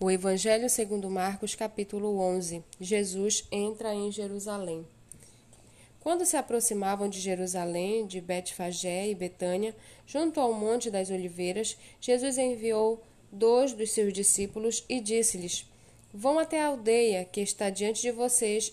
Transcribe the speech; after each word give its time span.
O 0.00 0.08
Evangelho 0.12 0.70
segundo 0.70 1.10
Marcos, 1.10 1.56
capítulo 1.56 2.20
11. 2.20 2.62
Jesus 2.80 3.44
entra 3.50 3.92
em 3.92 4.12
Jerusalém. 4.12 4.86
Quando 5.98 6.24
se 6.24 6.36
aproximavam 6.36 7.08
de 7.08 7.18
Jerusalém, 7.18 8.06
de 8.06 8.20
Betfagé 8.20 9.08
e 9.08 9.14
Betânia, 9.16 9.74
junto 10.06 10.38
ao 10.38 10.52
Monte 10.52 10.88
das 10.88 11.10
Oliveiras, 11.10 11.76
Jesus 12.00 12.38
enviou 12.38 13.02
dois 13.32 13.72
dos 13.72 13.90
seus 13.90 14.12
discípulos 14.12 14.84
e 14.88 15.00
disse-lhes: 15.00 15.68
Vão 16.14 16.38
até 16.38 16.62
a 16.62 16.68
aldeia 16.68 17.24
que 17.24 17.40
está 17.40 17.68
diante 17.68 18.00
de 18.00 18.12
vocês, 18.12 18.72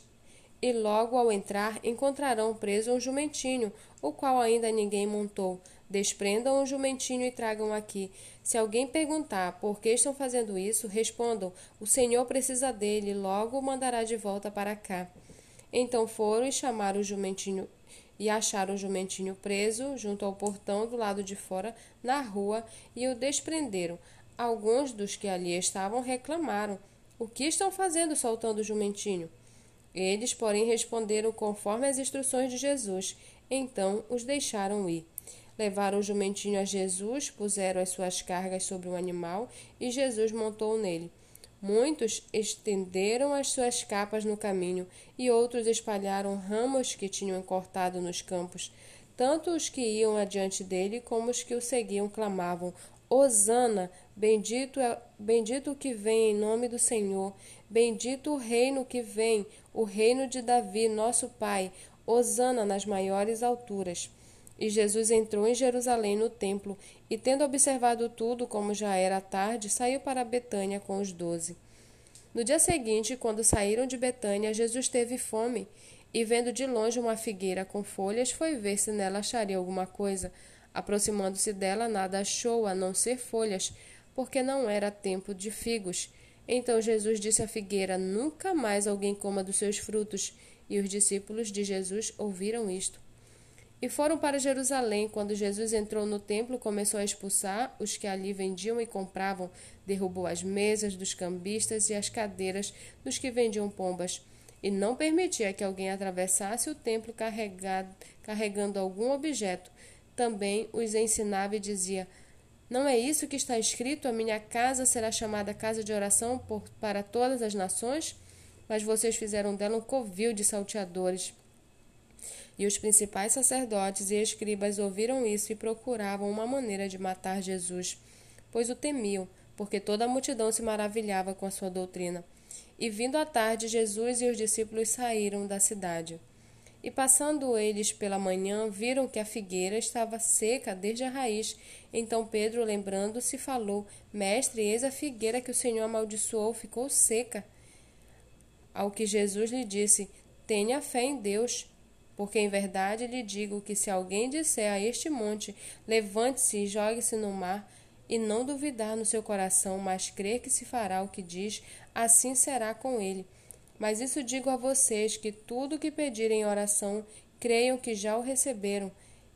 e 0.62 0.72
logo 0.74 1.18
ao 1.18 1.32
entrar 1.32 1.80
encontrarão 1.84 2.54
preso 2.54 2.92
um 2.92 3.00
jumentinho, 3.00 3.74
o 4.00 4.12
qual 4.12 4.40
ainda 4.40 4.72
ninguém 4.72 5.08
montou. 5.08 5.60
Desprendam 5.90 6.64
o 6.64 6.66
jumentinho 6.66 7.26
e 7.26 7.32
tragam 7.32 7.72
aqui. 7.72 8.12
Se 8.42 8.58
alguém 8.58 8.88
perguntar 8.88 9.60
por 9.60 9.80
que 9.80 9.90
estão 9.90 10.14
fazendo 10.14 10.58
isso, 10.58 10.88
respondam: 10.88 11.54
O 11.80 11.86
Senhor 11.86 12.26
precisa 12.26 12.72
dele, 12.74 13.14
logo 13.14 13.58
o 13.58 13.62
mandará 13.62 14.04
de 14.04 14.18
volta 14.18 14.50
para 14.50 14.76
cá. 14.76 15.08
Então 15.72 16.08
foram 16.08 16.48
e 16.48 16.52
chamaram 16.52 17.02
o 17.02 17.04
jumentinho 17.04 17.68
e 18.18 18.30
acharam 18.30 18.76
o 18.76 18.78
jumentinho 18.78 19.36
preso 19.36 19.98
junto 19.98 20.26
ao 20.26 20.34
portão 20.34 20.88
do 20.88 20.96
lado 20.96 21.24
de 21.24 21.36
fora, 21.36 21.76
na 22.02 22.22
rua, 22.22 22.66
e 22.96 23.08
o 23.08 23.16
desprenderam. 23.16 24.00
Alguns 24.38 24.92
dos 24.92 25.16
que 25.16 25.28
ali 25.28 25.56
estavam 25.58 26.02
reclamaram: 26.02 26.80
O 27.20 27.28
que 27.28 27.46
estão 27.46 27.72
fazendo 27.72 28.16
soltando 28.16 28.60
o 28.60 28.64
jumentinho? 28.64 29.30
Eles, 29.94 30.34
porém, 30.34 30.66
responderam 30.66 31.32
conforme 31.32 31.88
as 31.88 31.98
instruções 31.98 32.52
de 32.52 32.58
Jesus. 32.58 33.16
Então 33.50 34.04
os 34.10 34.24
deixaram 34.24 34.90
ir. 34.90 35.06
Levaram 35.58 36.00
o 36.00 36.04
jumentinho 36.04 36.60
a 36.60 36.66
Jesus, 36.66 37.30
puseram 37.30 37.82
as 37.82 37.90
suas 37.90 38.22
cargas 38.22 38.64
sobre 38.64 38.90
o 38.90 38.96
animal 38.96 39.50
e 39.80 39.90
Jesus 39.90 40.32
montou 40.32 40.78
nele. 40.78 41.12
Muitos 41.62 42.22
estenderam 42.32 43.34
as 43.34 43.48
suas 43.48 43.84
capas 43.84 44.26
no 44.26 44.38
caminho 44.38 44.86
e 45.18 45.32
outros 45.32 45.66
espalharam 45.66 46.36
ramos 46.36 46.94
que 46.94 47.10
tinham 47.10 47.42
cortado 47.42 48.02
nos 48.02 48.22
campos. 48.22 48.72
Tanto 49.18 49.50
os 49.52 49.70
que 49.70 49.82
iam 49.82 50.18
adiante 50.18 50.64
dele 50.64 51.00
como 51.00 51.32
os 51.32 51.42
que 51.42 51.56
o 51.56 51.62
seguiam 51.62 52.10
clamavam: 52.10 52.74
Hosana, 53.10 53.90
bendito 54.16 54.80
é 54.80 55.00
bendito 55.18 55.72
o 55.72 55.76
que 55.76 55.94
vem 55.94 56.32
em 56.32 56.36
nome 56.36 56.68
do 56.68 56.78
Senhor, 56.78 57.34
bendito 57.70 58.34
o 58.34 58.38
reino 58.38 58.84
que 58.84 59.02
vem, 59.02 59.46
o 59.74 59.84
reino 59.84 60.28
de 60.28 60.42
Davi, 60.42 60.90
nosso 60.90 61.30
pai. 61.30 61.72
Hosana 62.06 62.64
nas 62.64 62.86
maiores 62.86 63.42
alturas. 63.42 64.12
E 64.60 64.70
Jesus 64.70 65.12
entrou 65.12 65.48
em 65.48 65.54
Jerusalém 65.54 66.16
no 66.16 66.30
templo, 66.30 66.78
e 67.10 67.18
tendo 67.18 67.44
observado 67.44 68.08
tudo, 68.08 68.48
como 68.48 68.74
já 68.74 68.96
era 68.96 69.20
tarde, 69.20 69.70
saiu 69.70 70.00
para 70.00 70.24
Betânia 70.24 70.80
com 70.80 71.00
os 71.00 71.12
doze. 71.12 71.58
No 72.34 72.44
dia 72.44 72.60
seguinte, 72.60 73.18
quando 73.18 73.44
saíram 73.44 73.86
de 73.86 73.98
Betânia, 73.98 74.54
Jesus 74.54 74.88
teve 74.88 75.18
fome, 75.18 75.68
e 76.14 76.24
vendo 76.24 76.54
de 76.54 76.66
longe 76.66 77.00
uma 77.00 77.18
figueira 77.18 77.66
com 77.66 77.84
folhas, 77.84 78.32
foi 78.32 78.56
ver 78.56 78.78
se 78.78 78.92
nela 78.92 79.20
acharia 79.20 79.58
alguma 79.58 79.86
coisa. 79.86 80.32
Aproximando-se 80.74 81.52
dela, 81.52 81.90
nada 81.90 82.20
achou 82.20 82.66
a 82.66 82.74
não 82.74 82.94
ser 82.94 83.18
folhas, 83.18 83.74
porque 84.14 84.42
não 84.42 84.70
era 84.70 84.90
tempo 84.90 85.34
de 85.34 85.52
figos. 85.52 86.10
Então 86.48 86.82
Jesus 86.82 87.20
disse 87.20 87.42
à 87.42 87.48
figueira: 87.48 87.98
Nunca 87.98 88.54
mais 88.54 88.88
alguém 88.88 89.14
coma 89.14 89.44
dos 89.44 89.58
seus 89.58 89.78
frutos. 89.78 90.34
E 90.70 90.80
os 90.80 90.90
discípulos 90.90 91.52
de 91.52 91.64
Jesus 91.64 92.14
ouviram 92.18 92.70
isto. 92.70 93.00
E 93.86 93.90
foram 93.90 94.18
para 94.18 94.40
Jerusalém. 94.40 95.08
Quando 95.08 95.36
Jesus 95.36 95.72
entrou 95.72 96.08
no 96.08 96.18
templo, 96.18 96.58
começou 96.58 97.00
a 97.00 97.04
expulsar 97.04 97.76
os 97.80 97.96
que 97.96 98.08
ali 98.08 98.34
vendiam 98.34 98.82
e 98.82 98.86
compravam, 98.88 99.48
derrubou 99.86 100.26
as 100.26 100.42
mesas 100.42 100.96
dos 100.96 101.14
cambistas 101.14 101.88
e 101.92 101.94
as 101.94 102.10
cadeiras 102.10 102.74
dos 103.04 103.20
que 103.20 103.30
vendiam 103.30 103.70
pombas, 103.70 104.26
e 104.64 104.72
não 104.72 104.96
permitia 104.96 105.54
que 105.54 105.64
alguém 105.64 105.92
atravessasse 105.92 106.68
o 106.68 106.74
templo 106.74 107.14
carregando 108.24 108.80
algum 108.80 109.12
objeto. 109.12 109.70
Também 110.16 110.68
os 110.74 110.96
ensinava 110.96 111.56
e 111.56 111.60
dizia: 111.60 112.08
Não 112.68 112.88
é 112.88 112.98
isso 112.98 113.28
que 113.28 113.36
está 113.36 113.60
escrito? 113.60 114.08
A 114.08 114.12
minha 114.12 114.40
casa 114.40 114.84
será 114.88 115.12
chamada 115.12 115.54
casa 115.54 115.84
de 115.84 115.94
oração 115.94 116.40
por, 116.40 116.64
para 116.82 117.04
todas 117.04 117.44
as 117.44 117.54
nações? 117.54 118.16
Mas 118.68 118.82
vocês 118.82 119.16
fizeram 119.16 119.56
dela 119.56 119.78
um 119.78 119.82
covil 119.82 120.34
de 120.34 120.44
salteadores. 120.44 121.36
E 122.58 122.66
os 122.66 122.78
principais 122.78 123.34
sacerdotes 123.34 124.12
e 124.12 124.16
escribas 124.16 124.80
ouviram 124.80 125.26
isso 125.26 125.52
e 125.52 125.56
procuravam 125.56 126.30
uma 126.30 126.48
maneira 126.48 126.88
de 126.88 126.98
matar 126.98 127.42
Jesus, 127.42 127.98
pois 128.52 128.70
o 128.70 128.76
temiam, 128.76 129.28
porque 129.58 129.80
toda 129.80 130.06
a 130.06 130.08
multidão 130.08 130.52
se 130.52 130.62
maravilhava 130.62 131.34
com 131.34 131.46
a 131.46 131.52
sua 131.52 131.70
doutrina. 131.70 132.24
E 132.80 132.90
vindo 132.90 133.18
à 133.18 133.26
tarde, 133.26 133.68
Jesus 133.68 134.22
e 134.22 134.30
os 134.30 134.38
discípulos 134.38 134.90
saíram 134.90 135.48
da 135.48 135.60
cidade. 135.60 136.20
E 136.86 136.92
passando 136.92 137.58
eles 137.58 137.92
pela 137.92 138.20
manhã, 138.20 138.70
viram 138.70 139.08
que 139.08 139.18
a 139.18 139.26
figueira 139.26 139.76
estava 139.76 140.20
seca 140.20 140.76
desde 140.76 141.04
a 141.04 141.10
raiz. 141.10 141.58
Então 141.92 142.28
Pedro, 142.28 142.64
lembrando-se, 142.64 143.40
falou: 143.40 143.88
Mestre, 144.14 144.62
eis 144.62 144.84
a 144.84 144.92
figueira 144.92 145.42
que 145.42 145.50
o 145.50 145.56
Senhor 145.56 145.84
amaldiçoou, 145.84 146.54
ficou 146.54 146.88
seca. 146.88 147.44
Ao 148.72 148.92
que 148.92 149.06
Jesus 149.06 149.52
lhe 149.52 149.66
disse: 149.66 150.08
Tenha 150.46 150.80
fé 150.80 151.02
em 151.02 151.18
Deus. 151.18 151.68
Porque 152.16 152.40
em 152.40 152.50
verdade 152.50 153.08
lhe 153.08 153.22
digo 153.22 153.62
que 153.62 153.76
se 153.76 153.90
alguém 153.90 154.30
disser 154.30 154.72
a 154.72 154.80
este 154.80 155.10
monte: 155.10 155.56
Levante-se 155.88 156.58
e 156.64 156.68
jogue-se 156.68 157.16
no 157.16 157.32
mar, 157.32 157.70
e 158.08 158.18
não 158.18 158.46
duvidar 158.46 158.96
no 158.96 159.06
seu 159.06 159.22
coração, 159.22 159.78
mas 159.78 160.10
crer 160.10 160.40
que 160.40 160.50
se 160.50 160.64
fará 160.64 161.02
o 161.02 161.08
que 161.08 161.22
diz, 161.22 161.62
assim 161.94 162.36
será 162.36 162.74
com 162.74 163.02
ele. 163.02 163.26
Mas 163.78 164.00
isso 164.00 164.24
digo 164.24 164.50
a 164.50 164.56
vocês: 164.56 165.18
que 165.18 165.32
tudo 165.32 165.76
o 165.76 165.80
que 165.80 165.92
pedirem 165.92 166.42
em 166.42 166.46
oração, 166.46 167.06
creiam 167.40 167.78
que 167.78 167.96
já 167.96 168.18
o 168.18 168.22
receberam, 168.22 168.92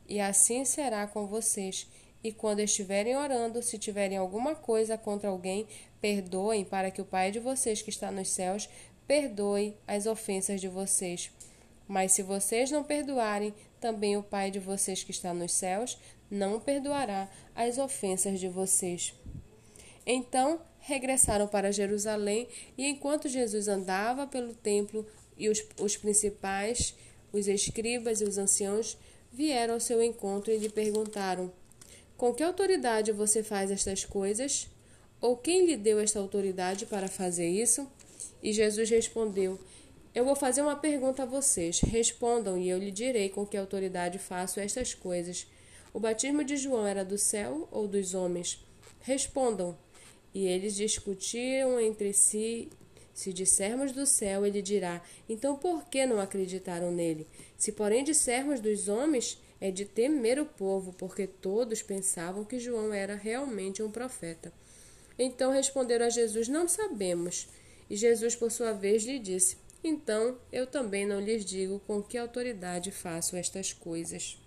e 0.08 0.20
assim 0.20 0.64
será 0.64 1.06
com 1.06 1.26
vocês. 1.26 1.86
E 2.22 2.32
quando 2.32 2.60
estiverem 2.60 3.16
orando, 3.16 3.62
se 3.62 3.78
tiverem 3.78 4.18
alguma 4.18 4.54
coisa 4.54 4.98
contra 4.98 5.30
alguém, 5.30 5.66
perdoem, 6.00 6.64
para 6.64 6.90
que 6.90 7.00
o 7.00 7.04
Pai 7.04 7.30
de 7.30 7.38
vocês 7.38 7.80
que 7.80 7.90
está 7.90 8.10
nos 8.10 8.28
céus 8.28 8.68
perdoe 9.06 9.74
as 9.86 10.06
ofensas 10.06 10.60
de 10.60 10.68
vocês. 10.68 11.30
Mas 11.90 12.12
se 12.12 12.22
vocês 12.22 12.70
não 12.70 12.84
perdoarem, 12.84 13.52
também 13.80 14.16
o 14.16 14.22
Pai 14.22 14.48
de 14.48 14.60
vocês 14.60 15.02
que 15.02 15.10
está 15.10 15.34
nos 15.34 15.50
céus 15.50 15.98
não 16.30 16.60
perdoará 16.60 17.28
as 17.52 17.78
ofensas 17.78 18.38
de 18.38 18.46
vocês. 18.46 19.12
Então 20.06 20.60
regressaram 20.78 21.48
para 21.48 21.72
Jerusalém, 21.72 22.46
e 22.78 22.86
enquanto 22.86 23.28
Jesus 23.28 23.66
andava 23.66 24.24
pelo 24.24 24.54
templo, 24.54 25.04
e 25.36 25.48
os, 25.48 25.64
os 25.80 25.96
principais, 25.96 26.94
os 27.32 27.48
escribas 27.48 28.20
e 28.20 28.24
os 28.24 28.38
anciãos 28.38 28.96
vieram 29.32 29.74
ao 29.74 29.80
seu 29.80 30.00
encontro 30.00 30.52
e 30.52 30.58
lhe 30.58 30.68
perguntaram: 30.68 31.52
Com 32.16 32.32
que 32.32 32.44
autoridade 32.44 33.10
você 33.10 33.42
faz 33.42 33.68
estas 33.68 34.04
coisas? 34.04 34.68
Ou 35.20 35.36
quem 35.36 35.66
lhe 35.66 35.76
deu 35.76 35.98
esta 35.98 36.20
autoridade 36.20 36.86
para 36.86 37.08
fazer 37.08 37.48
isso? 37.48 37.90
E 38.40 38.52
Jesus 38.52 38.88
respondeu: 38.88 39.58
eu 40.14 40.24
vou 40.24 40.34
fazer 40.34 40.60
uma 40.62 40.76
pergunta 40.76 41.22
a 41.22 41.26
vocês. 41.26 41.80
Respondam 41.80 42.58
e 42.58 42.68
eu 42.68 42.78
lhe 42.78 42.90
direi 42.90 43.28
com 43.28 43.46
que 43.46 43.56
autoridade 43.56 44.18
faço 44.18 44.58
estas 44.58 44.92
coisas. 44.92 45.46
O 45.92 46.00
batismo 46.00 46.42
de 46.42 46.56
João 46.56 46.86
era 46.86 47.04
do 47.04 47.16
céu 47.16 47.68
ou 47.70 47.86
dos 47.86 48.14
homens? 48.14 48.64
Respondam. 49.00 49.78
E 50.34 50.46
eles 50.46 50.74
discutiam 50.74 51.80
entre 51.80 52.12
si. 52.12 52.70
Se 53.12 53.32
dissermos 53.32 53.92
do 53.92 54.06
céu, 54.06 54.46
ele 54.46 54.62
dirá: 54.62 55.02
Então 55.28 55.56
por 55.56 55.84
que 55.88 56.06
não 56.06 56.20
acreditaram 56.20 56.90
nele? 56.90 57.26
Se, 57.56 57.72
porém, 57.72 58.02
dissermos 58.02 58.60
dos 58.60 58.88
homens, 58.88 59.40
é 59.60 59.70
de 59.70 59.84
temer 59.84 60.40
o 60.40 60.46
povo, 60.46 60.92
porque 60.92 61.26
todos 61.26 61.82
pensavam 61.82 62.44
que 62.44 62.58
João 62.58 62.92
era 62.94 63.14
realmente 63.14 63.82
um 63.82 63.90
profeta. 63.90 64.52
Então 65.18 65.52
responderam 65.52 66.06
a 66.06 66.10
Jesus: 66.10 66.48
Não 66.48 66.66
sabemos. 66.66 67.48
E 67.88 67.96
Jesus, 67.96 68.34
por 68.34 68.50
sua 68.50 68.72
vez, 68.72 69.04
lhe 69.04 69.18
disse: 69.18 69.56
então 69.82 70.38
eu 70.52 70.66
também 70.66 71.06
não 71.06 71.20
lhes 71.20 71.44
digo 71.44 71.80
com 71.86 72.02
que 72.02 72.18
autoridade 72.18 72.90
faço 72.90 73.36
estas 73.36 73.72
coisas. 73.72 74.38